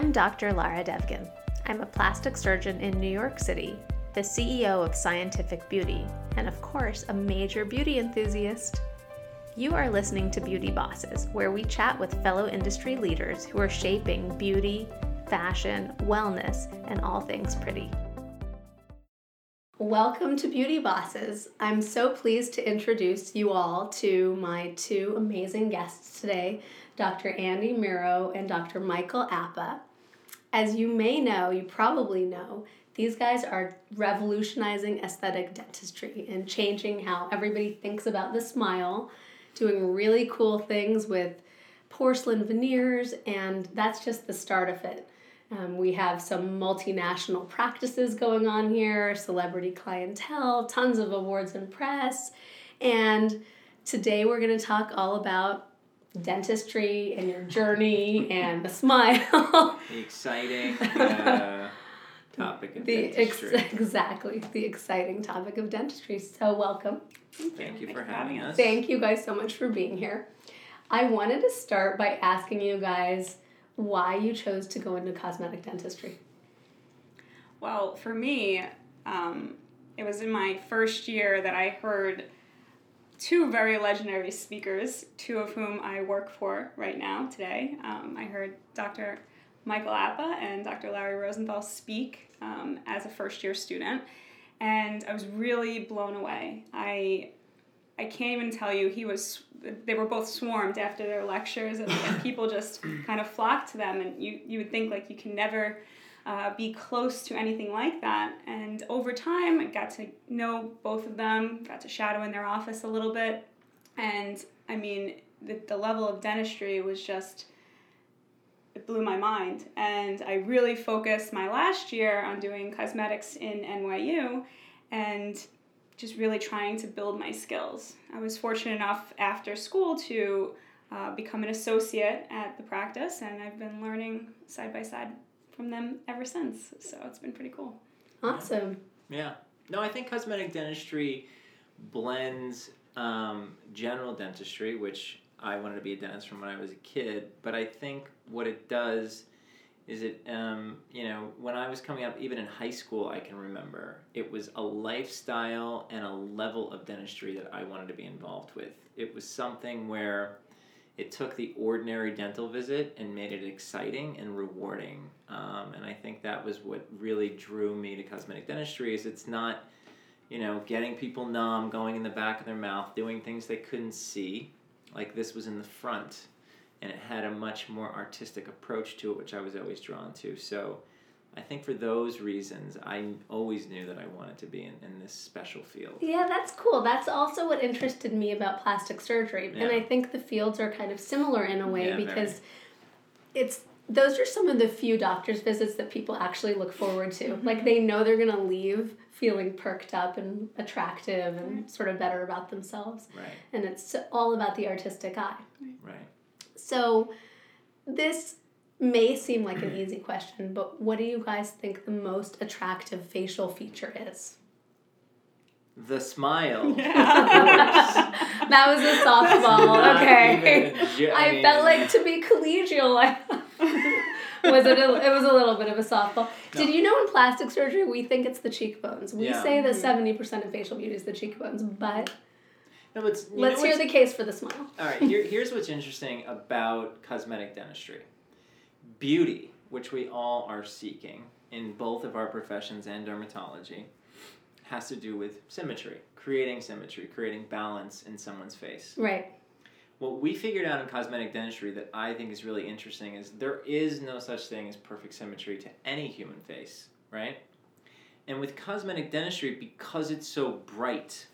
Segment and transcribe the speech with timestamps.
[0.00, 0.54] I'm Dr.
[0.54, 1.28] Lara Devgan.
[1.66, 3.76] I'm a plastic surgeon in New York City,
[4.14, 6.06] the CEO of Scientific Beauty,
[6.38, 8.80] and of course, a major beauty enthusiast.
[9.56, 13.68] You are listening to Beauty Bosses, where we chat with fellow industry leaders who are
[13.68, 14.88] shaping beauty,
[15.28, 17.90] fashion, wellness, and all things pretty.
[19.76, 21.48] Welcome to Beauty Bosses.
[21.60, 26.62] I'm so pleased to introduce you all to my two amazing guests today,
[26.96, 27.32] Dr.
[27.32, 28.80] Andy Miro and Dr.
[28.80, 29.82] Michael Apa.
[30.52, 32.64] As you may know, you probably know,
[32.94, 39.10] these guys are revolutionizing aesthetic dentistry and changing how everybody thinks about the smile,
[39.54, 41.40] doing really cool things with
[41.88, 45.08] porcelain veneers, and that's just the start of it.
[45.52, 51.70] Um, we have some multinational practices going on here, celebrity clientele, tons of awards and
[51.70, 52.32] press.
[52.80, 53.44] And
[53.84, 55.69] today we're going to talk all about
[56.20, 59.78] dentistry and your journey and the smile.
[59.90, 61.70] the exciting uh,
[62.32, 63.56] topic of the dentistry.
[63.56, 66.18] Ex- exactly, the exciting topic of dentistry.
[66.18, 67.00] So, welcome.
[67.32, 68.56] Thank you for having us.
[68.56, 70.28] Thank you guys so much for being here.
[70.90, 73.36] I wanted to start by asking you guys
[73.76, 76.18] why you chose to go into cosmetic dentistry.
[77.60, 78.64] Well, for me,
[79.06, 79.54] um,
[79.96, 82.24] it was in my first year that I heard
[83.20, 87.76] two very legendary speakers, two of whom I work for right now today.
[87.84, 89.18] Um, I heard Dr.
[89.66, 90.90] Michael Apa and Dr.
[90.90, 94.02] Larry Rosenthal speak um, as a first year student,
[94.60, 96.64] and I was really blown away.
[96.72, 97.30] I
[97.98, 99.42] I can't even tell you he was
[99.84, 103.76] they were both swarmed after their lectures and, and people just kind of flocked to
[103.76, 105.76] them and you you would think like you can never
[106.30, 108.38] uh, be close to anything like that.
[108.46, 112.46] And over time I got to know both of them got to shadow in their
[112.46, 113.44] office a little bit.
[113.96, 117.46] And I mean the, the level of dentistry was just
[118.76, 119.64] it blew my mind.
[119.76, 124.44] And I really focused my last year on doing cosmetics in NYU
[124.92, 125.44] and
[125.96, 127.94] just really trying to build my skills.
[128.14, 130.52] I was fortunate enough after school to
[130.92, 135.10] uh, become an associate at the practice, and I've been learning side by side
[135.60, 136.72] from them ever since.
[136.80, 137.78] So it's been pretty cool.
[138.22, 138.78] Awesome.
[139.10, 139.32] Yeah.
[139.68, 141.26] No, I think cosmetic dentistry
[141.92, 146.70] blends um, general dentistry, which I wanted to be a dentist from when I was
[146.70, 149.24] a kid, but I think what it does
[149.86, 153.18] is it um, you know when i was coming up even in high school i
[153.18, 157.94] can remember it was a lifestyle and a level of dentistry that i wanted to
[157.94, 160.36] be involved with it was something where
[160.96, 165.92] it took the ordinary dental visit and made it exciting and rewarding um, and i
[165.92, 169.64] think that was what really drew me to cosmetic dentistry is it's not
[170.28, 173.56] you know getting people numb going in the back of their mouth doing things they
[173.56, 174.52] couldn't see
[174.94, 176.26] like this was in the front
[176.82, 180.12] and it had a much more artistic approach to it, which I was always drawn
[180.14, 180.36] to.
[180.36, 180.78] So
[181.36, 184.98] I think for those reasons, I always knew that I wanted to be in, in
[185.00, 185.94] this special field.
[186.00, 186.82] Yeah, that's cool.
[186.82, 189.52] That's also what interested me about plastic surgery.
[189.54, 189.64] Yeah.
[189.64, 192.04] And I think the fields are kind of similar in a way Yeah, very.
[192.06, 192.40] because
[193.34, 197.28] it's those are some of the few doctor's visits that people actually look forward to.
[197.30, 197.46] Mm-hmm.
[197.46, 201.98] Like they know they're going to leave feeling perked up and attractive and sort of
[201.98, 203.08] better about themselves.
[203.16, 205.34] Right, And it's all about the artistic eye.
[205.82, 206.06] right.
[206.56, 207.12] So,
[207.86, 208.36] this
[208.80, 213.04] may seem like an easy question, but what do you guys think the most attractive
[213.04, 214.36] facial feature is?
[215.76, 216.74] The smile.
[218.50, 219.66] That was a softball.
[219.66, 220.70] Not Okay.
[220.72, 222.96] even a jo- I mean, felt like to be collegial.
[222.98, 223.16] I
[224.50, 224.78] was it?
[224.78, 226.26] A, it was a little bit of a softball.
[226.52, 229.14] Did you know in plastic surgery we think it's the cheekbones?
[229.14, 229.42] We Yeah.
[229.42, 229.80] say that hmm.
[229.80, 232.12] seventy percent of facial beauty is the cheekbones, but
[232.96, 234.66] No, but let's hear the case for the smile.
[234.78, 238.00] All right, here, here's what's interesting about cosmetic dentistry
[239.00, 243.84] beauty, which we all are seeking in both of our professions and dermatology,
[244.62, 248.94] has to do with symmetry, creating symmetry, creating balance in someone's face.
[248.96, 249.32] Right.
[249.98, 253.60] What we figured out in cosmetic dentistry that I think is really interesting is there
[253.66, 257.38] is no such thing as perfect symmetry to any human face, right?
[258.28, 261.26] And with cosmetic dentistry, because it's so bright,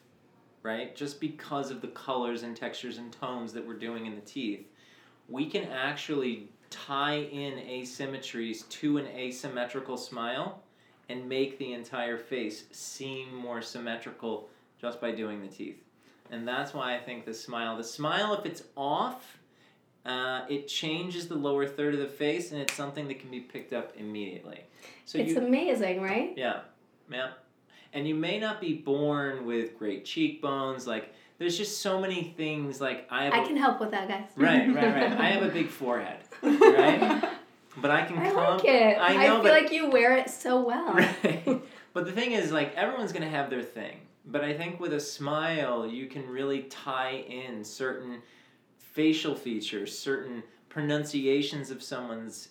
[0.63, 0.97] right?
[0.97, 4.67] Just because of the colors and textures and tones that we're doing in the teeth,
[5.29, 6.49] we can actually
[6.85, 10.63] tie in asymmetries to an asymmetrical smile
[11.09, 14.49] and make the entire face seem more symmetrical
[14.81, 15.83] just by doing the teeth.
[16.31, 19.39] And that's why I think the smile, the smile, if it's off,
[20.05, 23.41] uh, it changes the lower third of the face, and it's something that can be
[23.41, 24.61] picked up immediately.
[25.05, 26.33] So it's you, amazing, right?
[26.37, 26.61] yeah,
[27.11, 27.31] yeah,
[27.93, 30.87] and you may not be born with great cheekbones.
[30.87, 32.81] Like there's just so many things.
[32.81, 34.27] Like I have, I a- can help with that, guys.
[34.37, 35.13] right, right, right.
[35.21, 37.23] I have a big forehead, right?
[37.77, 38.57] but I can I come.
[38.57, 38.99] like it.
[38.99, 40.93] I know, I, feel but like you wear it so well.
[40.95, 41.63] Right.
[41.93, 44.01] but the thing is, like, everyone's to have their thing.
[44.27, 48.23] But I think with a smile, you can really tie in certain
[48.79, 52.49] facial features, certain pronunciations of someone's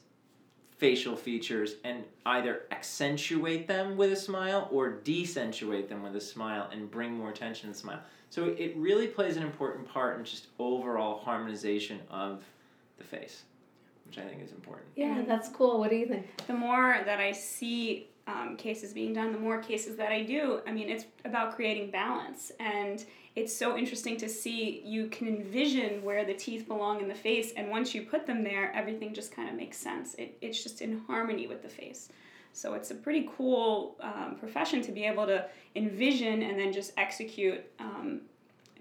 [0.77, 6.69] facial features, and either accentuate them with a smile or decentuate them with a smile
[6.71, 7.99] and bring more attention to the smile.
[8.29, 12.43] So it really plays an important part in just overall harmonization of
[12.97, 13.43] the face,
[14.05, 14.87] which I think is important.
[14.95, 15.79] Yeah, that's cool.
[15.79, 16.27] What do you think?
[16.47, 20.61] the more that I see um, cases being done, the more cases that I do,
[20.67, 22.51] I mean, it's about creating balance.
[22.59, 23.03] And
[23.35, 27.51] it's so interesting to see you can envision where the teeth belong in the face.
[27.55, 30.15] And once you put them there, everything just kind of makes sense.
[30.15, 32.09] It, it's just in harmony with the face.
[32.53, 36.93] So it's a pretty cool um, profession to be able to envision and then just
[36.97, 37.61] execute.
[37.79, 38.21] Um,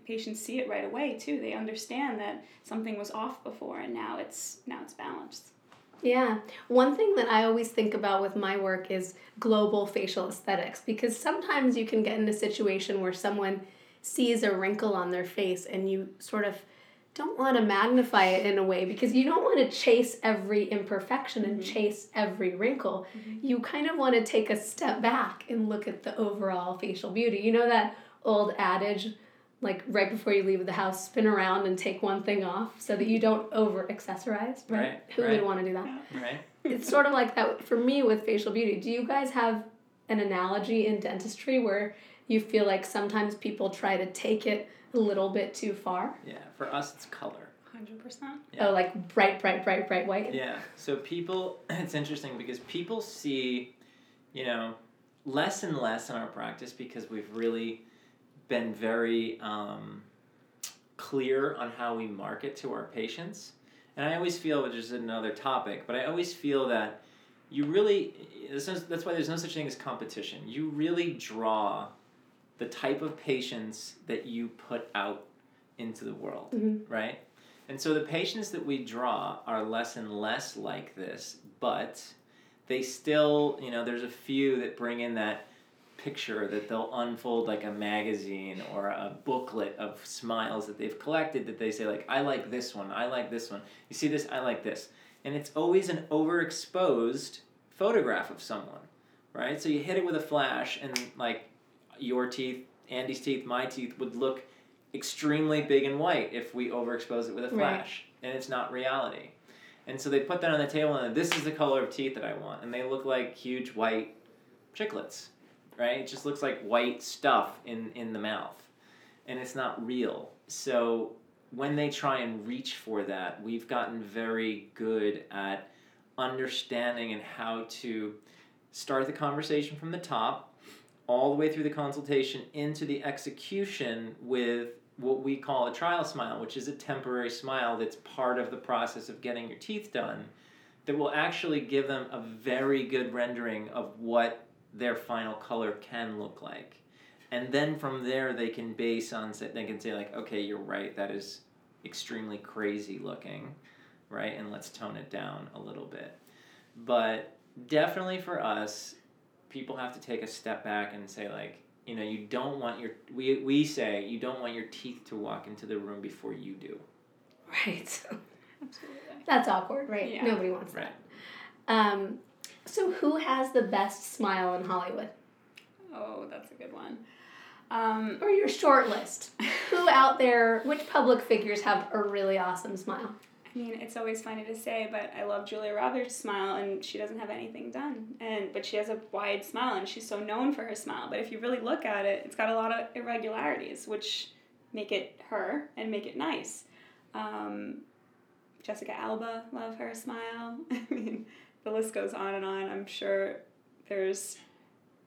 [0.07, 1.41] patients see it right away too.
[1.41, 5.49] They understand that something was off before, and now it's now it's balanced.
[6.03, 6.39] Yeah.
[6.69, 11.19] One thing that I always think about with my work is global facial aesthetics because
[11.19, 13.63] sometimes you can get in a situation where someone
[14.03, 16.57] sees a wrinkle on their face and you sort of
[17.15, 20.65] don't want to magnify it in a way because you don't want to chase every
[20.65, 21.73] imperfection and mm-hmm.
[21.73, 23.07] chase every wrinkle.
[23.17, 23.47] Mm-hmm.
[23.47, 27.11] You kind of want to take a step back and look at the overall facial
[27.11, 27.39] beauty.
[27.39, 29.15] You know that old adage
[29.65, 32.95] like right before you leave the house, spin around and take one thing off so
[32.95, 34.81] that you don't over accessorize, right?
[34.81, 35.31] Right, Who right.
[35.33, 36.03] would want to do that?
[36.15, 36.41] Right?
[36.63, 38.79] It's sort of like that for me with facial beauty.
[38.79, 39.65] Do you guys have
[40.11, 41.97] an analogy in dentistry where
[42.29, 46.15] you feel like sometimes people try to take it a little bit too far?
[46.27, 46.35] Yeah.
[46.59, 47.49] For us, it's color.
[47.73, 48.43] Hundred percent.
[48.53, 48.69] Yeah.
[48.69, 50.35] Oh, like bright, bright, bright, bright white?
[50.35, 50.59] Yeah.
[50.77, 53.75] So people, it's interesting because people see,
[54.35, 54.75] you know,
[55.25, 57.84] less and less in our practice because we've really
[58.49, 60.03] been very um,
[60.97, 63.53] clear on how we market to our patients.
[63.97, 67.03] And I always feel, which is another topic, but I always feel that
[67.51, 68.15] you really,
[68.49, 70.41] is- that's why there's no such thing as competition.
[70.47, 71.89] You really draw
[72.59, 75.25] the type of patients that you put out
[75.79, 76.89] into the world, Mhm.
[76.89, 77.19] right?
[77.69, 82.03] And so the patients that we draw are less and less like this, but
[82.67, 85.47] they still, you know, there's a few that bring in that
[86.09, 91.47] picture that they'll unfold like a magazine or a booklet of smiles that they've collected
[91.47, 93.63] that they say like I like this one, I like this one.
[93.89, 94.91] You see this, I like this.
[95.25, 97.41] And it's always an overexposed
[97.71, 98.83] photograph of someone,
[99.33, 99.61] right?
[99.61, 101.49] So you hit it with a flash and like
[101.99, 104.43] your teeth, Andy's teeth, my teeth would look
[104.93, 107.57] extremely big and white if we overexpose it with a Right.
[107.79, 109.31] flash and it's not reality.
[109.87, 112.15] And so they put that on the table and this is the color of teeth
[112.15, 114.15] that I want and they look like huge white
[114.77, 115.29] chiclets,
[115.79, 115.99] right?
[115.99, 118.63] It just looks like white stuff in in the mouth.
[119.27, 120.31] And it's not real.
[120.49, 121.13] So
[121.51, 125.71] when they try and reach for that, we've gotten very good at
[126.19, 128.15] understanding and how to
[128.73, 130.53] start the conversation from the top
[131.07, 136.05] all the way through the consultation into the execution with what we call a trial
[136.05, 139.93] smile, which is a temporary smile that's part of the process of getting your teeth
[139.93, 140.25] done,
[140.87, 144.44] that will actually give them a very good rendering of what
[144.75, 146.77] their final color can look like.
[147.31, 150.95] And then from there, they can base on, they can say, like, okay, you're right,
[150.97, 151.41] that is
[151.85, 153.55] extremely crazy looking,
[154.09, 154.35] right?
[154.37, 156.19] And let's tone it down a little bit.
[156.85, 158.95] But definitely for us,
[159.49, 162.81] people have to take a step back and say, like, you know, you don't want
[162.81, 166.33] your, we, we say, you don't want your teeth to walk into the room before
[166.33, 166.79] you do.
[167.67, 167.83] Right.
[168.63, 169.01] Absolutely.
[169.27, 170.11] That's awkward, right?
[170.11, 170.25] Yeah.
[170.25, 170.89] Nobody wants Right.
[171.67, 171.73] that.
[171.75, 172.19] Um,
[172.67, 175.09] so who has the best smile in Hollywood?
[175.95, 176.99] Oh, that's a good one.
[177.71, 179.31] Um, Or your short list.
[179.71, 183.15] who out there, which public figures have a really awesome smile?
[183.55, 186.99] I mean, it's always funny to say, but I love Julia Roberts' smile, and she
[186.99, 188.15] doesn't have anything done.
[188.21, 191.07] And but she has a wide smile, and she's so known for her smile.
[191.09, 194.31] But if you really look at it, it's got a lot of irregularities, which
[194.73, 196.65] make it her and make it nice.
[197.15, 197.83] Um,
[198.65, 200.59] Jessica Alba, love her smile.
[200.73, 201.25] I mean,
[201.65, 202.71] the list goes on and on.
[202.71, 203.37] I'm sure
[203.89, 204.37] there's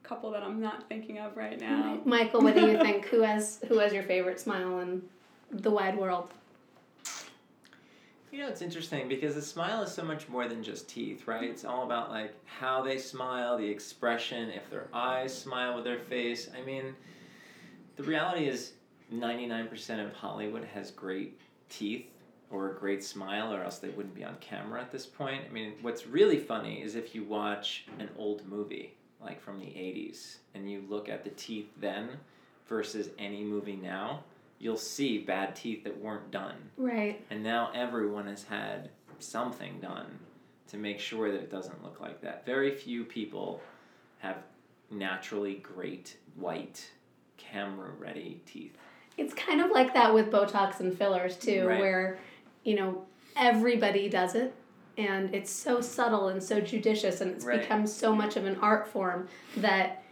[0.04, 2.02] a couple that I'm not thinking of right now.
[2.04, 3.06] Michael, what do you think?
[3.06, 5.04] who has who has your favorite smile in
[5.52, 6.30] the wide world?
[8.32, 11.50] You know, it's interesting because a smile is so much more than just teeth, right?
[11.50, 16.00] It's all about like how they smile, the expression, if their eyes smile with their
[16.00, 16.50] face.
[16.56, 16.94] I mean,
[17.96, 18.74] the reality is
[19.14, 22.08] 99% of Hollywood has great teeth
[22.50, 25.44] or a great smile, or else they wouldn't be on camera at this point.
[25.50, 29.66] I mean, what's really funny is if you watch an old movie, like from the
[29.66, 32.10] 80s, and you look at the teeth then
[32.68, 34.24] versus any movie now,
[34.60, 37.24] you'll see bad teeth that weren't done Right.
[37.30, 38.90] and now everyone has had
[39.20, 40.18] something done
[40.70, 42.46] to make sure that it doesn't look like that.
[42.46, 43.62] Very few people
[44.20, 44.38] have
[44.90, 46.90] naturally great white
[47.38, 48.76] camera ready teeth.
[49.18, 51.80] It's kind of like that with Botox and fillers too, Right.
[51.80, 52.20] where,
[52.68, 53.06] you know,
[53.38, 54.54] everybody does it
[54.98, 57.62] and it's so subtle and so judicious and it's Right.
[57.62, 60.04] become so much of an art form that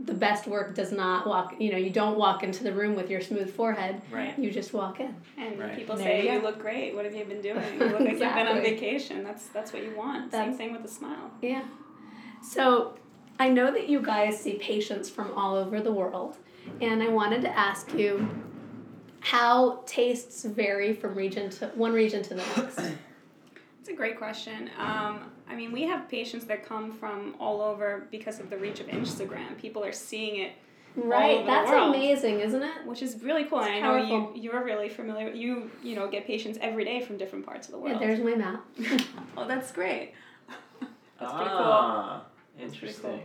[0.00, 3.10] the best work does not walk, you know, you don't walk into the room with
[3.10, 4.00] your smooth forehead.
[4.10, 4.36] Right.
[4.38, 5.14] You just walk in.
[5.36, 5.76] And Right.
[5.76, 6.94] people There say you you, look great.
[6.94, 7.62] What have you been doing?
[7.74, 9.22] You look like you've been on vacation.
[9.22, 10.30] That's that's what you want.
[10.30, 11.30] That's- Same thing with a smile.
[11.42, 11.64] Yeah.
[12.42, 12.94] So
[13.38, 16.36] I know that you guys see patients from all over the world,
[16.66, 16.82] mm-hmm.
[16.82, 18.28] and I wanted to ask you
[19.24, 22.78] how tastes vary from region to one region to the next.
[23.80, 24.70] It's a great question.
[24.78, 28.80] Um, I mean, we have patients that come from all over because of the reach
[28.80, 29.58] of Instagram.
[29.58, 30.52] People are seeing it,
[30.96, 31.94] over right, the that's world.
[31.94, 32.86] amazing, isn't it?
[32.86, 33.58] which is really cool.
[33.60, 35.28] It's and I know you you're really familiar.
[35.30, 38.00] You you know get patients every day from different parts of the Yeah, world.
[38.00, 38.64] there's my map.
[39.36, 40.14] oh, that's great.
[41.20, 41.60] that's pretty cool.
[41.60, 42.24] ah,
[42.58, 43.20] That's pretty interesting.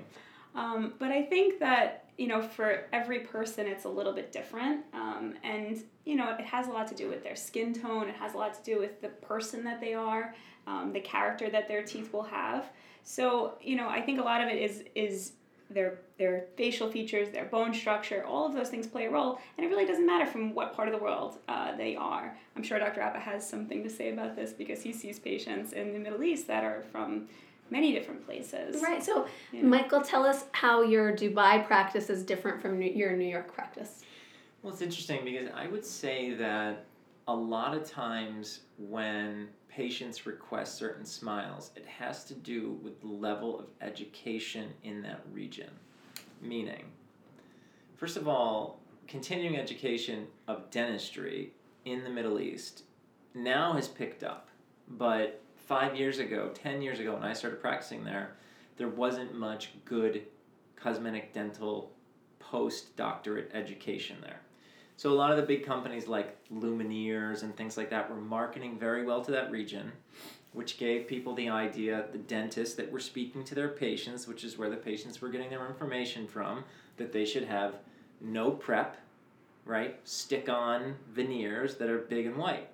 [0.56, 4.84] Um, but I think that you know for every person it's a little bit different,
[4.94, 8.10] um, and you know it has a lot to do with their skin tone.
[8.10, 10.36] It has a lot to do with the person that they are,
[10.68, 12.66] um, the character that their teeth will have.
[13.04, 15.32] So you know I think a lot of it is is
[15.70, 19.66] their their facial features, their bone structure, all of those things play a role, and
[19.66, 22.36] it really doesn't matter from what part of the world uh, they are.
[22.58, 23.02] I'm sure Dr.
[23.02, 26.48] Apa has something to say about this because he sees patients in the Middle East
[26.48, 27.30] that are from
[27.70, 28.82] many different places.
[28.82, 29.04] Right.
[29.04, 29.64] So, Yeah.
[29.64, 34.04] Michael, tell us how your Dubai practice is different from your New York practice.
[34.62, 36.86] Well, it's interesting because I would say that
[37.28, 43.08] a lot of times when patients request certain smiles, it has to do with the
[43.08, 45.70] level of education in that region.
[46.42, 46.86] Meaning,
[47.96, 51.54] first of all, continuing education of dentistry
[51.86, 52.84] in the Middle East
[53.34, 54.50] now has picked up,
[54.88, 58.32] but five years ago, ten years ago, when I started practicing there,
[58.78, 60.24] there wasn't much good
[60.76, 61.92] cosmetic dental
[62.40, 64.40] post doctorate education there.
[64.98, 68.80] So a lot of the big companies like Lumineers and things like that were marketing
[68.80, 69.92] very well to that region,
[70.54, 74.58] which gave people the idea, the dentists that were speaking to their patients, which is
[74.58, 76.64] where the patients were getting their information from,
[76.98, 77.76] that they should have
[78.20, 78.98] no prep,
[79.66, 80.00] right?
[80.04, 82.70] Stick on veneers that are big and white.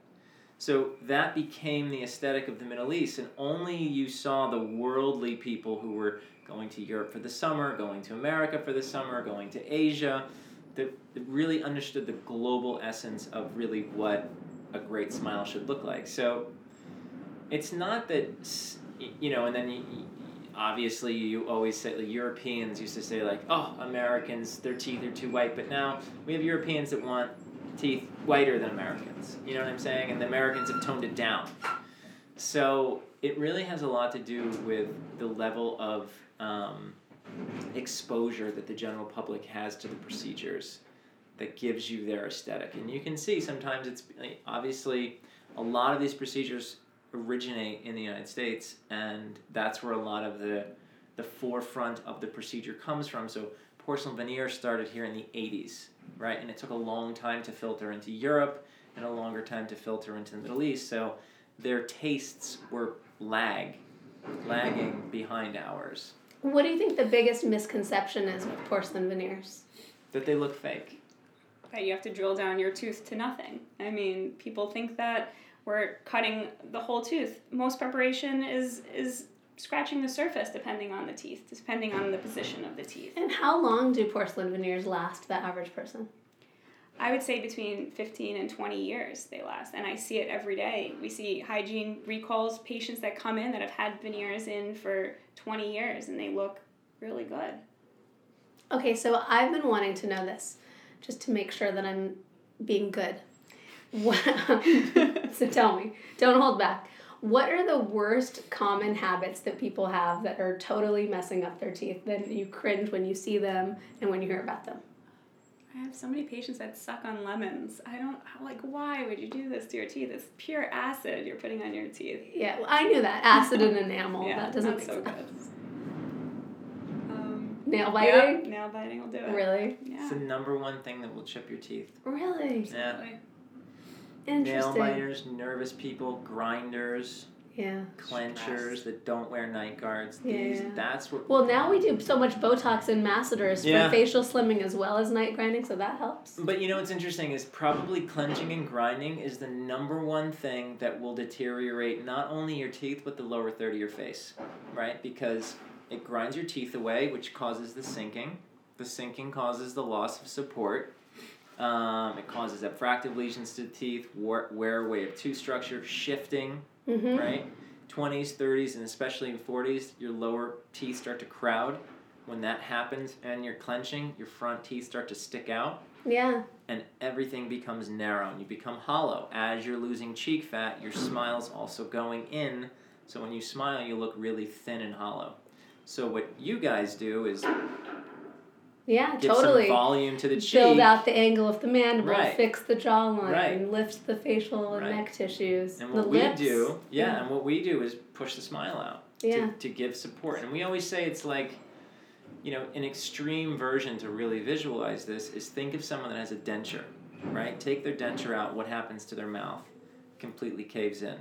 [0.58, 5.36] So that became the aesthetic of the Middle East, and only you saw the worldly
[5.36, 9.24] people who were going to Europe for the summer, going to America for the summer,
[9.24, 10.26] going to Asia,
[10.76, 10.92] that,
[11.28, 14.30] really understood the global essence of really what
[14.74, 16.06] a great smile should look like.
[16.06, 16.48] So
[17.50, 18.28] it's not that,
[19.22, 19.84] you know, and then you-
[20.56, 25.12] obviously you always say, like, Europeans used to say, like, oh, Americans, their teeth are
[25.12, 27.32] too white, but now we have Europeans that want
[27.78, 29.38] teeth whiter than Americans.
[29.46, 30.12] You know what I'm saying?
[30.12, 31.50] And the Americans have toned it down.
[32.38, 34.90] So it really has a lot to do with
[35.20, 36.94] the level of um,
[37.74, 40.80] exposure that the general public has to the procedures
[41.38, 42.74] that gives you their aesthetic.
[42.76, 44.04] And you can see sometimes it's
[44.48, 45.20] obviously
[45.58, 46.78] a lot of these procedures
[47.14, 50.66] originate in the United States, and that's where a lot of the
[51.16, 53.30] the forefront of the procedure comes from.
[53.30, 53.48] So
[53.86, 55.88] porcelain veneer started here in the 80s,
[56.18, 56.40] right?
[56.40, 58.66] And it took a long time to filter into Europe
[58.96, 60.90] and a longer time to filter into the Middle East.
[60.90, 61.16] So
[61.60, 63.76] their tastes were lag,
[64.48, 66.14] lagging behind ours.
[66.42, 69.64] What do you think the biggest misconception is with porcelain veneers?
[70.12, 71.02] That they look fake.
[71.72, 73.60] that you have to drill down your tooth to nothing.
[73.80, 75.34] I mean, people think that
[75.66, 77.42] we're cutting the whole tooth.
[77.52, 79.26] Most preparation is is
[79.58, 83.14] scratching the surface depending on the teeth, depending on the position of the teeth.
[83.16, 86.10] And how long do porcelain veneers last the average person?
[86.98, 90.56] I would say between 15 and 20 years they last, and I see it every
[90.56, 90.94] day.
[91.02, 95.74] We see hygiene recalls, patients that come in that have had veneers in for 20
[95.74, 96.60] years and they look
[97.02, 97.54] really good.
[98.72, 100.58] Okay, so I've been wanting to know this
[101.02, 102.16] just to make sure that I'm
[102.64, 103.16] being good.
[105.36, 106.90] So tell me, don't hold back.
[107.26, 111.72] What are the worst common habits that people have that are totally messing up their
[111.72, 112.06] teeth?
[112.06, 114.78] Then you cringe when you see them and when you hear about them.
[115.74, 117.82] I have so many patients that suck on lemons.
[117.84, 120.12] I don't like why would you do this to your teeth?
[120.12, 122.22] It's pure acid you're putting on your teeth.
[122.32, 124.26] Yeah, well, I knew that acid and enamel.
[124.28, 125.06] yeah, that doesn't make so sense.
[125.06, 125.26] good.
[127.12, 128.50] Um, Nail yeah, biting.
[128.52, 129.32] nail biting will do it.
[129.34, 130.02] Really, Yeah.
[130.02, 131.90] It's the number one thing that will chip your teeth.
[132.04, 132.78] really Yeah.
[132.92, 133.20] Absolutely.
[134.28, 137.28] Nail biters, nervous people, grinders.
[137.58, 137.86] Yeah.
[137.98, 140.20] clenchers that don't wear night guards.
[140.26, 141.30] Yeah, These, that's what.
[141.30, 143.86] Well, now we do so much Botox and masseters Yeah.
[143.88, 146.34] for facial slimming as well as night grinding, so that helps.
[146.38, 150.76] But you know what's interesting is probably clenching and grinding is the number one thing
[150.80, 154.34] that will deteriorate not only your teeth but the lower third of your face,
[154.74, 155.02] right?
[155.02, 155.56] Because
[155.90, 158.38] it grinds your teeth away, which causes the sinking.
[158.76, 160.92] The sinking causes the loss of support.
[161.60, 166.62] Um, it causes abfractive lesions to the teeth, wear, wear away of tooth structure, shifting,
[166.88, 167.18] Mm-hmm.
[167.18, 167.46] right?
[167.90, 171.80] 20s, 30s, and especially in 40s, your lower teeth start to crowd.
[172.28, 176.44] When that happens and you're clenching, your front teeth start to stick out Yeah.
[176.68, 179.30] and everything becomes narrow and you become hollow.
[179.32, 182.70] As you're losing cheek fat, your smile's also going in.
[183.08, 185.34] So when you smile, you look really thin and hollow.
[185.86, 187.46] So what you guys do is
[188.88, 189.68] Yeah, give totally.
[189.68, 190.62] some volume to the cheek.
[190.62, 192.36] Build out the angle of the mandible, Right.
[192.38, 193.72] fix the jawline, Right.
[193.72, 194.96] lift the facial and Right.
[194.96, 196.40] neck tissues, and what we lips.
[196.40, 197.22] do, yeah, Yeah.
[197.22, 199.48] and what we do is push the smile out Yeah.
[199.48, 200.42] to, to give support.
[200.44, 201.52] And we always say it's like,
[202.44, 206.32] you know, an extreme version to really visualize this is think of someone that has
[206.32, 206.84] a denture,
[207.32, 207.60] right?
[207.60, 209.64] Take their denture out, what happens to their mouth?
[210.20, 211.16] Completely caves in.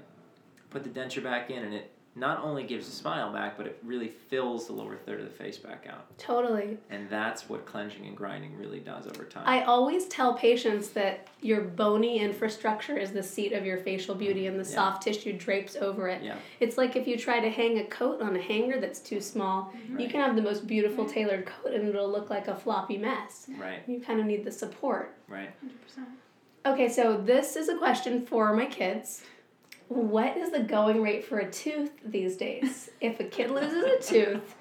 [0.68, 3.78] Put the denture back in, and it not only gives the smile back, but it
[3.82, 6.16] really fills the lower third of the face back out.
[6.16, 6.78] Totally.
[6.90, 9.42] And that's what clenching and grinding really does over time.
[9.46, 14.46] I always tell patients that your bony infrastructure is the seat of your facial beauty
[14.46, 14.74] and the Yeah.
[14.76, 16.22] soft tissue drapes over it.
[16.22, 16.36] Yeah.
[16.60, 19.72] It's like if you try to hang a coat on a hanger that's too small,
[19.76, 19.98] mm-hmm.
[19.98, 23.46] you can have the most beautiful tailored coat and it'll look like a floppy mess.
[23.58, 25.16] right, You kind of need the support.
[25.28, 25.50] right.
[25.64, 26.04] 100%.
[26.66, 29.22] Okay, so this is a question for my kids.
[29.94, 32.90] What is the going rate for a tooth these days?
[33.00, 34.54] if a kid loses a tooth,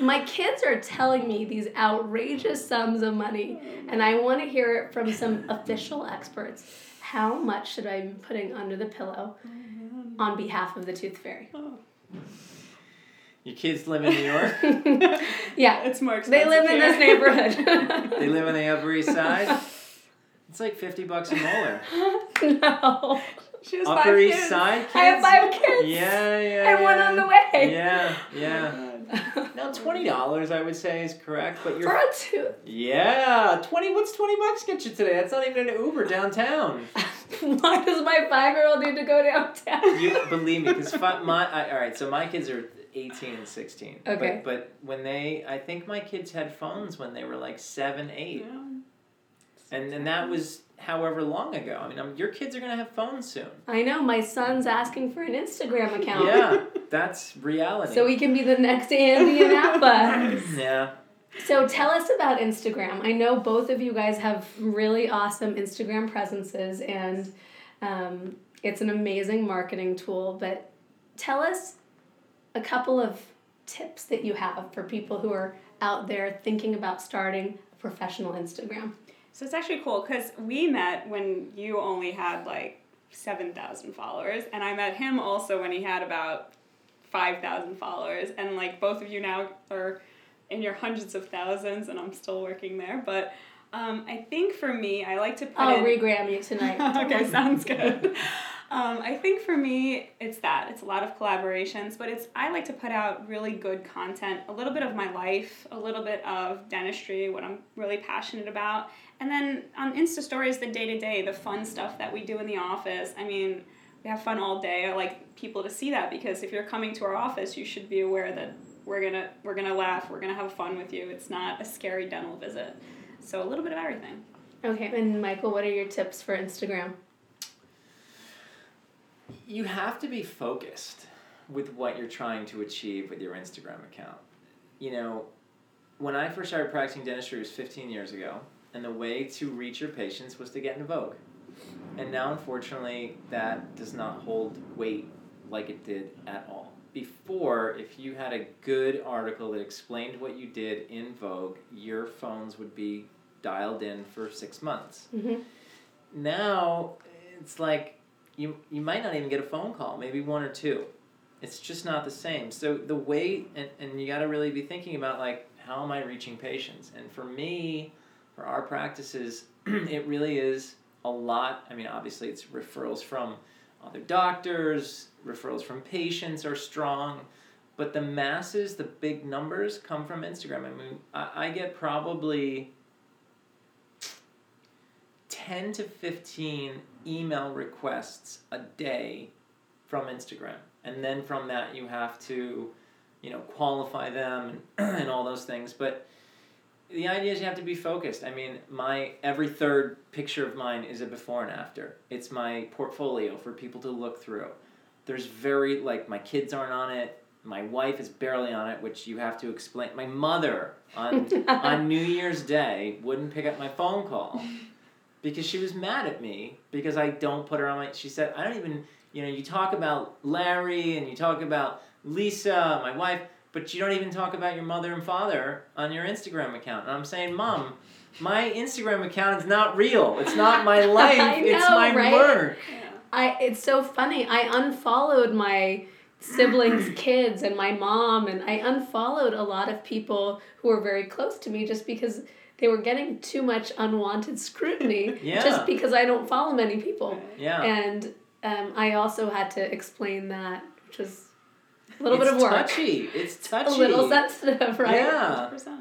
[0.00, 4.74] my kids are telling me these outrageous sums of money, and I want to hear
[4.76, 6.64] it from some official experts.
[7.00, 11.18] How much should I be putting under the pillow oh on behalf of the tooth
[11.18, 11.50] fairy?
[11.52, 11.74] Oh.
[13.44, 14.54] Your kids live in New York?
[15.56, 16.48] yeah, It's more expensive.
[16.50, 16.70] they expensive.
[16.70, 18.10] live in this neighborhood.
[18.20, 19.60] they live on the Upper East Side?
[20.48, 21.80] It's like 50 bucks a molar.
[22.42, 23.20] no.
[23.62, 24.48] She has Upper five East kids.
[24.48, 24.94] Side kids?
[24.94, 25.88] I have five kids.
[25.88, 26.70] Yeah, yeah.
[26.74, 27.72] And one on the way.
[27.72, 28.96] Yeah, oh yeah.
[29.56, 32.54] Now twenty dollars, I would say, is correct, but you're a tooth.
[32.64, 33.92] yeah twenty.
[33.92, 35.14] What's twenty bucks get you today?
[35.14, 36.86] That's not even an Uber downtown.
[37.40, 40.00] Why does my five year old need to go downtown?
[40.00, 41.96] You believe me, because my I, all right.
[41.96, 44.00] So my kids are eighteen and sixteen.
[44.06, 44.42] Okay.
[44.44, 48.10] But, but when they, I think my kids had phones when they were like seven,
[48.10, 49.76] eight, Yeah.
[49.76, 51.78] and and that was however long ago.
[51.80, 53.46] I mean, um, your kids are gonna have phones soon.
[53.68, 56.26] I know my son's asking for an Instagram account.
[56.26, 57.94] Yeah, that's reality.
[57.94, 60.40] So we can be the next Andy and Apa.
[60.56, 60.90] yeah.
[61.44, 63.04] so tell us about Instagram.
[63.04, 67.32] I know both of you guys have really awesome Instagram presences, and
[67.82, 70.36] um, it's an amazing marketing tool.
[70.40, 70.70] But
[71.16, 71.74] tell us
[72.54, 73.20] a couple of
[73.66, 78.32] tips that you have for people who are out there thinking about starting a professional
[78.32, 78.92] Instagram.
[79.32, 84.62] So it's actually cool because we met when you only had like 7,000 followers, and
[84.62, 86.52] I met him also when he had about
[87.10, 90.00] 5,000 followers, and like both of you now are
[90.50, 93.02] in your hundreds of thousands, and I'm still working there.
[93.04, 93.32] But
[93.72, 95.84] um, I think for me, I like to put I'll in.
[95.84, 96.80] regram you tonight.
[97.04, 98.16] okay, sounds good.
[98.72, 100.68] Um, I think for me, it's that.
[100.70, 104.42] It's a lot of collaborations, but it's I like to put out really good content,
[104.48, 108.46] a little bit of my life, a little bit of dentistry, what I'm really passionate
[108.46, 112.24] about, and then on Insta stories, the day to day, the fun stuff that we
[112.24, 113.12] do in the office.
[113.16, 113.64] I mean,
[114.02, 114.86] we have fun all day.
[114.86, 117.88] I like people to see that because if you're coming to our office, you should
[117.88, 118.54] be aware that
[118.84, 121.10] we're gonna we're gonna laugh, we're gonna have fun with you.
[121.10, 122.74] It's not a scary dental visit.
[123.20, 124.24] So a little bit of everything.
[124.64, 126.94] Okay, and Michael, what are your tips for Instagram?
[129.50, 131.06] you have to be focused
[131.48, 134.16] with what you're trying to achieve with your Instagram account.
[134.78, 135.24] You know,
[135.98, 138.40] when I first started practicing dentistry was 15 years ago,
[138.74, 141.14] and the way to reach your patients was to get in Vogue.
[141.98, 145.08] And now, unfortunately, that does not hold weight
[145.50, 146.72] like it did at all.
[146.92, 152.06] Before, if you had a good article that explained what you did in Vogue, your
[152.06, 153.06] phones would be
[153.42, 155.42] dialed in for six months Mm-hmm.
[156.12, 156.92] now
[157.40, 157.98] it's like
[158.36, 160.84] you you might not even get a phone call maybe one or two
[161.40, 164.60] it's just not the same so the way and, and you got to really be
[164.62, 167.92] thinking about like how am i reaching patients and for me
[168.40, 173.36] for our practices it really is a lot i mean obviously it's referrals from
[173.84, 177.20] other doctors referrals from patients are strong
[177.76, 182.72] but the masses the big numbers come from instagram i mean i, I get probably
[185.28, 186.72] 10 to 15
[187.06, 189.30] email requests a day
[189.86, 190.56] from Instagram.
[190.84, 192.70] And then from that, you have to,
[193.22, 195.72] you know, qualify them and, and all those things.
[195.72, 196.06] But
[196.92, 198.24] the idea is you have to be focused.
[198.24, 201.96] I mean, my every third picture of mine is a before and after.
[202.10, 204.48] It's my portfolio for people to look through.
[205.06, 207.22] There's very like my kids aren't on it.
[207.42, 209.90] My wife is barely on it, which you have to explain.
[209.94, 214.42] My mother on on New Year's Day wouldn't pick up my phone call
[215.22, 217.92] because she was mad at me because I don't put her on my.
[217.92, 221.82] She said, "I don't even." You know, you talk about Larry and you talk about
[222.04, 223.20] Lisa, my wife,
[223.52, 226.86] but you don't even talk about your mother and father on your Instagram account.
[226.86, 227.74] And I'm saying, Mom,
[228.18, 230.18] my Instagram account is not real.
[230.20, 231.20] It's not my life.
[231.20, 232.12] I it's my right?
[232.12, 232.58] work.
[233.12, 234.26] I it's so funny.
[234.26, 235.86] I unfollowed my
[236.20, 241.04] siblings' kids and my mom and I unfollowed a lot of people who were very
[241.04, 242.22] close to me just because
[242.58, 245.42] they were getting too much unwanted scrutiny Yeah.
[245.42, 247.20] just because I don't follow many people.
[247.38, 247.62] Yeah.
[247.62, 251.28] And um, I also had to explain that, which was
[252.00, 252.52] a little it's bit of work.
[252.52, 253.10] touchy.
[253.14, 253.74] It's touchy.
[253.74, 254.96] A little sensitive, right?
[254.96, 255.50] Yeah.
[255.52, 255.78] 100%.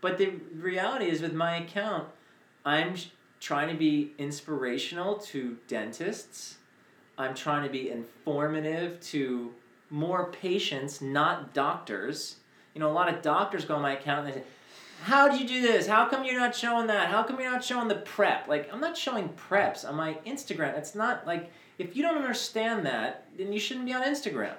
[0.00, 2.08] But the reality is, with my account,
[2.64, 6.56] I'm sh- trying to be inspirational to dentists.
[7.18, 9.52] I'm trying to be informative to
[9.90, 12.36] more patients, not doctors.
[12.74, 14.44] You know, a lot of doctors go on my account and they say,
[15.02, 15.86] How did you do this?
[15.86, 17.08] How come you're not showing that?
[17.08, 18.48] How come you're not showing the prep?
[18.48, 20.78] Like, I'm not showing preps on my Instagram.
[20.78, 24.54] It's not like, if you don't understand that, then you shouldn't be on Instagram.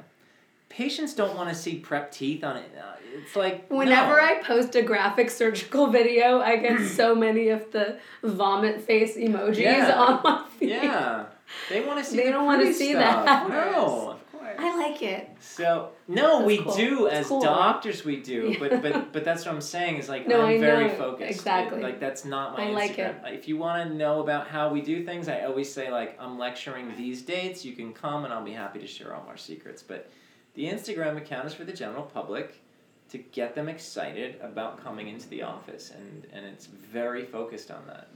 [0.71, 2.71] Patients don't want to see prep teeth on it.
[2.77, 4.21] Uh, It's like, Whenever no.
[4.21, 9.57] I post a graphic surgical video, I get so many of the vomit face emojis
[9.57, 9.93] Yeah.
[9.97, 10.69] on my feed.
[10.69, 11.25] Yeah,
[11.69, 12.15] they want to see.
[12.17, 13.25] They the don't wanna see stuff.
[13.25, 13.49] that.
[13.49, 14.11] No.
[14.11, 14.55] Of course.
[14.57, 15.29] I like it.
[15.41, 16.75] So no, That's we cool.
[16.75, 17.41] do It's as cool.
[17.41, 18.05] doctors.
[18.05, 18.59] We do, Yeah.
[18.61, 21.31] but but but that's what I'm saying is like No, I'm I very know, focused.
[21.31, 21.81] exactly.
[21.81, 23.33] Like that's not my I like Instagram.
[23.39, 26.39] If you want to know about how we do things, I always say like I'm
[26.39, 27.65] lecturing these dates.
[27.65, 29.83] You can come and I'll be happy to share all our secrets.
[29.83, 30.09] But
[30.53, 32.61] the Instagram account is for the general public
[33.09, 37.85] to get them excited about coming into the office, and and it's very focused on
[37.87, 38.07] that.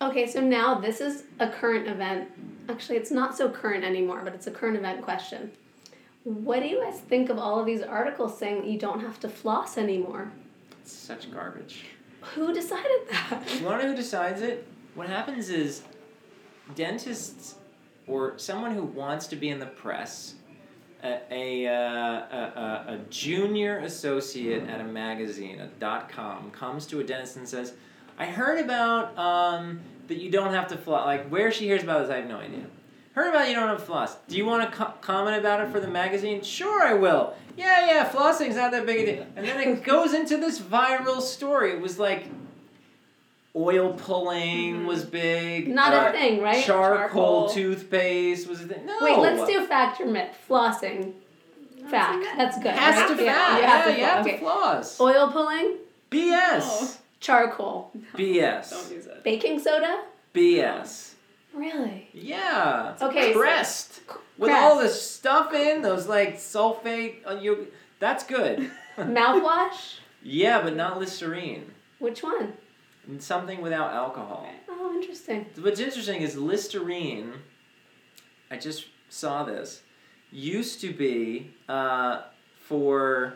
[0.00, 2.28] Okay, so now this is a current event.
[2.68, 5.52] Actually, it's not so current anymore, but it's a current event question.
[6.24, 9.18] What do you guys think of all of these articles saying that you don't have
[9.20, 10.32] to floss anymore?
[10.80, 11.84] It's such garbage.
[12.34, 13.42] Who decided that?
[13.58, 14.66] You want to know who decides it?
[14.94, 15.82] What happens is
[16.74, 17.56] dentists
[18.06, 20.34] or someone who wants to be in the press,
[21.02, 22.52] a, a, uh, a,
[22.88, 27.48] a, a junior associate at a magazine, a dot com, comes to a dentist and
[27.48, 27.74] says,
[28.18, 31.06] I heard about um, that you don't have to floss.
[31.06, 32.66] Like, where she hears about this, I have no idea.
[33.14, 34.16] Heard about you don't have floss.
[34.28, 36.42] Do you want to co- comment about it for the magazine?
[36.42, 37.34] Sure, I will.
[37.58, 39.26] Yeah, yeah, flossing's not that big a deal.
[39.36, 41.72] And then it goes into this viral story.
[41.72, 42.26] It was like
[43.54, 45.68] oil pulling was big.
[45.68, 46.64] Not uh, a thing, right?
[46.64, 46.98] Charcoal,
[47.46, 47.48] Charcoal.
[47.50, 48.86] toothpaste was a thing.
[48.86, 48.98] No.
[49.02, 50.36] Wait, let's do fact or myth.
[50.48, 51.12] Flossing.
[51.90, 52.24] Fact.
[52.36, 52.72] That's good.
[52.72, 53.16] Has right?
[53.18, 53.56] to Yeah, floss.
[53.56, 54.24] you Yeah, have to you have floss.
[54.24, 54.38] to Okay.
[54.38, 55.00] floss.
[55.00, 55.76] Oil pulling,
[56.10, 56.98] BS.
[57.20, 58.70] charcoal, BS.
[58.70, 59.24] Don't use it.
[59.24, 60.02] baking soda.
[60.34, 61.10] BS.
[61.54, 62.08] Really?
[62.14, 62.94] Yeah.
[63.02, 64.00] Okay, so- With Pressed.
[64.48, 67.66] all the stuff in, those like sulfate, uh, you,
[67.98, 68.70] that's good.
[68.96, 69.96] Mouthwash.
[70.22, 71.70] yeah, but not Listerine.
[71.98, 72.54] Which one?
[73.06, 74.48] And Something without alcohol.
[74.68, 75.46] Oh, interesting.
[75.60, 77.32] What's interesting is Listerine,
[78.50, 79.82] I just saw this,
[80.30, 82.22] used to be uh,
[82.60, 83.34] for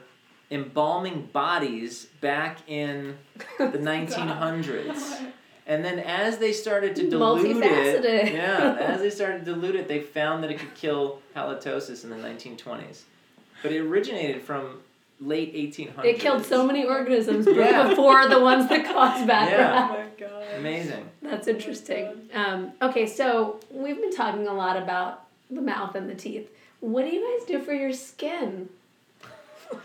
[0.50, 3.18] embalming bodies back in
[3.58, 5.30] the 1900s.
[5.66, 9.88] And then as they started to dilute it, yeah, as they started to dilute it,
[9.88, 13.02] they found that it could kill halitosis in the 1920s.
[13.62, 14.80] But it originated from
[15.20, 16.04] late 1800s.
[16.04, 17.88] It killed so many organisms Yeah.
[17.88, 19.88] before the ones that caused bad Yeah.
[19.90, 20.08] Oh breath.
[20.18, 20.44] my god.
[20.58, 21.08] Amazing.
[21.22, 22.28] That's interesting.
[22.34, 26.50] Um, okay, so we've been talking a lot about the mouth and the teeth.
[26.80, 28.68] What do you guys do for your skin?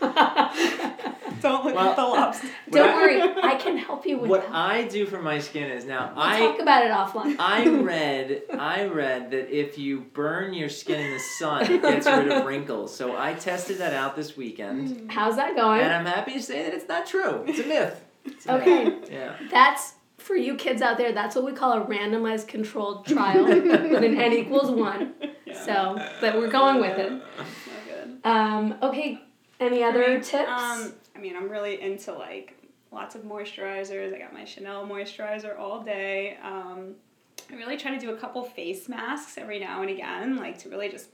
[1.40, 2.48] Don't look Well- at the lobster.
[2.70, 4.30] Don't I- worry, I can help you with that.
[4.30, 4.54] What that.
[4.54, 7.36] I do for my skin is now We'll I talk about it offline.
[7.38, 12.06] I read I read that if you burn your skin in the sun, it gets
[12.06, 12.94] rid of wrinkles.
[12.94, 15.80] So I tested that out this weekend, How's that going?
[15.80, 17.44] and I'm happy to say that it's not true.
[17.46, 18.00] It's a myth.
[18.24, 18.62] It's a myth.
[18.62, 19.34] Okay, Yeah.
[19.50, 21.10] that's for you kids out there.
[21.12, 23.64] That's what we call a randomized controlled trial with
[24.04, 25.14] an n equals one.
[25.44, 25.64] Yeah.
[25.64, 27.10] So, but we're going with it.
[27.10, 27.24] Not
[27.88, 28.20] good.
[28.24, 29.20] Um, okay,
[29.62, 30.48] any other Me, tips?
[30.48, 32.56] Um, I mean, I'm really into like
[32.90, 34.14] lots of moisturizers.
[34.14, 36.36] I got my Chanel moisturizer all day.
[36.42, 36.94] Um,
[37.50, 40.68] I really try to do a couple face masks every now and again, like to
[40.68, 41.08] really just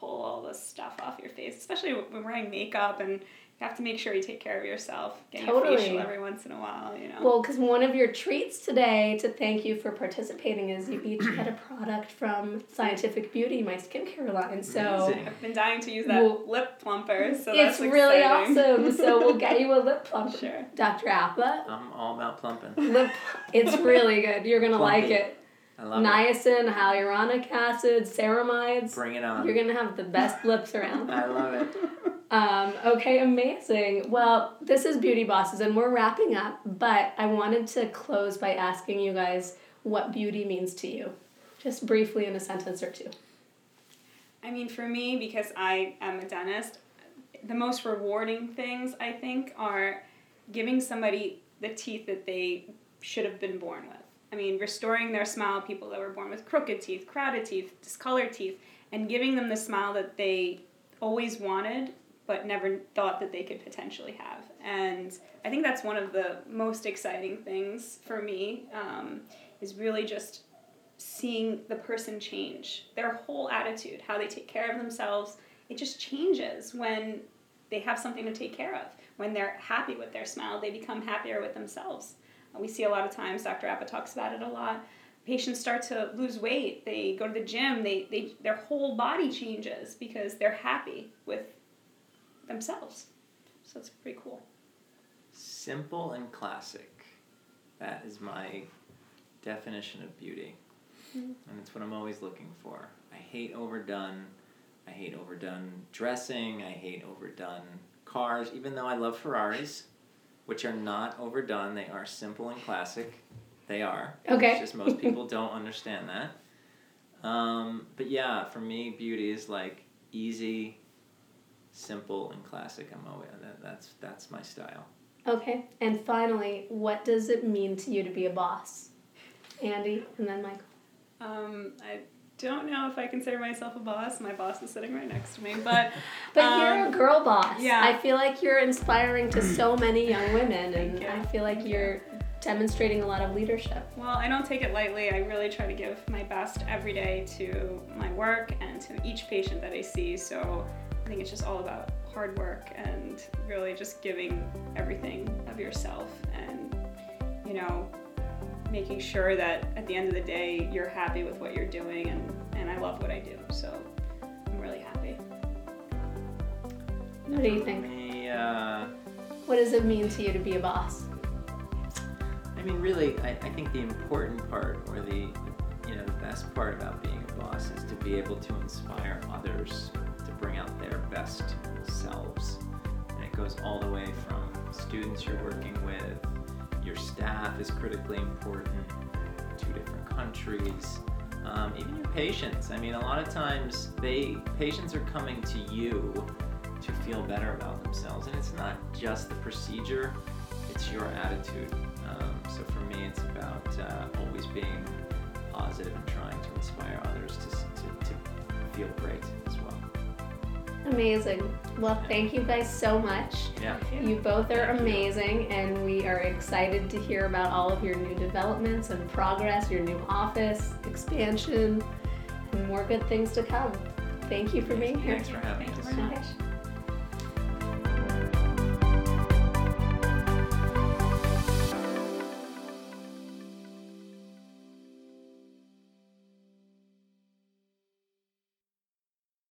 [0.00, 3.20] pull all the stuff off your face, especially when wearing makeup and
[3.62, 5.22] you you have to make sure you take care of yourself.
[5.30, 5.74] Get Totally.
[5.74, 7.22] a facial every once in a while, you know.
[7.22, 11.20] Well, because one of your treats today to thank you for participating is you each
[11.36, 14.62] get a product from Scientific Beauty, my skincare line.
[14.64, 18.58] So I've been dying to use that Well, lip plumper, so it's that's really exciting.
[18.58, 18.92] awesome.
[18.96, 20.36] So we'll get you a lip plumper.
[20.38, 20.64] Sure.
[20.74, 21.08] Dr.
[21.08, 22.92] Apa, I'm all about plumping.
[22.92, 23.10] lip,
[23.52, 24.44] it's really good.
[24.44, 25.38] You're going to like it.
[25.78, 26.06] I love it.
[26.06, 28.94] Niacin, hyaluronic acid, ceramides.
[28.94, 29.46] Bring it on.
[29.46, 31.10] You're going to have the best lips around.
[31.10, 31.76] I love it.
[32.32, 34.10] Um, okay, amazing.
[34.10, 38.54] Well, this is Beauty Bosses, and we're wrapping up, but I wanted to close by
[38.54, 41.12] asking you guys what beauty means to you.
[41.58, 43.10] Just briefly in a sentence or two.
[44.42, 46.78] I mean, for me, because I am a dentist,
[47.46, 50.02] the most rewarding things I think are
[50.52, 52.64] giving somebody the teeth that they
[53.02, 53.98] should have been born with.
[54.32, 58.32] I mean, restoring their smile, people that were born with crooked teeth, crowded teeth, discolored
[58.32, 58.58] teeth,
[58.90, 60.60] and giving them the smile that they
[61.02, 61.92] always wanted
[62.32, 64.44] but never thought that they could potentially have.
[64.64, 65.12] And
[65.44, 69.20] I think that's one of the most exciting things for me um,
[69.60, 70.44] is really just
[70.96, 75.36] seeing the person change their whole attitude how they take care of themselves.
[75.68, 77.20] It just changes when
[77.70, 78.86] they have something to take care of.
[79.18, 82.14] When they're happy with their smile they become happier with themselves.
[82.54, 84.86] Uh, we see a lot of times dr apa talks about it a lot
[85.26, 89.30] patients start to lose weight they go to the gym they, they their whole body
[89.30, 91.44] changes because they're happy with
[92.48, 93.06] themselves
[93.64, 94.42] so it's pretty cool
[95.34, 97.06] Simple and classic.
[97.78, 98.64] That is my
[99.42, 100.54] definition of beauty.
[101.16, 101.34] Mhm.
[101.48, 102.88] And it's what I'm always looking for.
[103.12, 104.26] I hate overdone.
[104.86, 106.62] I hate overdone dressing.
[106.62, 107.66] I hate overdone
[108.04, 109.86] cars, even though I love Ferraris,
[110.44, 111.74] which are not overdone.
[111.74, 113.14] They are simple and classic.
[113.68, 114.18] They are.
[114.28, 114.50] Okay.
[114.52, 117.26] It's just most people don't understand that.
[117.26, 120.76] Um, but yeah, for me, beauty is like easy,
[121.72, 122.88] simple, and classic.
[122.92, 124.86] I'm always that, that's that's my style.
[125.26, 128.88] Okay, and finally, what does it mean to you to be a boss?
[129.62, 130.60] Andy, and then Michael.
[131.20, 132.00] um, i
[132.38, 135.44] don't know if i consider myself a boss my boss is sitting right next to
[135.44, 135.92] me but
[136.34, 137.60] But Um, you're a girl boss.
[137.60, 137.80] yeah.
[137.84, 141.06] I feel like you're inspiring to so many young women, and you.
[141.06, 142.00] I feel like you're
[142.40, 143.86] demonstrating a lot of leadership.
[143.96, 145.10] Well, I don't take it lightly.
[145.12, 149.28] I really try to give my best every day to my work and to each
[149.28, 150.16] patient that I see.
[150.16, 150.81] So I
[151.12, 156.74] think it's just all about hard work and really just giving everything of yourself and,
[157.46, 157.86] you know,
[158.70, 162.08] making sure that at the end of the day you're happy with what you're doing
[162.08, 163.38] and, and I love what I do.
[163.50, 163.78] So
[164.22, 165.18] I'm really happy.
[167.26, 167.82] What do you think?
[167.82, 168.86] me, uh,
[169.44, 171.04] What does it mean to you to be a boss?
[172.56, 175.28] I mean, really, I, I think the important part, or the
[175.88, 179.20] you know, the best part about being a boss is to be able to inspire
[179.30, 180.01] others to
[180.42, 181.54] bring out their best
[181.88, 182.58] selves.
[183.14, 186.18] And it goes all the way from students you're working with,
[186.84, 188.74] your staff is critically important,
[189.56, 190.98] two different countries,
[191.44, 192.70] um, even your patients.
[192.70, 196.12] I mean, a lot of times they patients are coming to you
[196.80, 200.12] to feel better about themselves, and it's not just the procedure;
[200.70, 201.72] it's your attitude.
[202.08, 204.84] Um, so for me, it's about uh, always being
[205.52, 208.14] positive and trying to inspire others to, to, to
[208.72, 209.71] feel great as well.
[210.86, 211.56] Amazing.
[211.78, 213.48] Well, thank you guys so much.
[213.62, 213.78] Yeah.
[214.00, 214.86] You both are Thank you.
[214.86, 219.70] amazing, and we are excited to hear about all of your new developments and progress,
[219.70, 221.82] your new office, expansion,
[222.52, 223.72] and more good things to come.
[224.28, 225.14] Thank you for being here.
[225.14, 225.86] Thanks for having Thank us.
[225.86, 226.24] very much.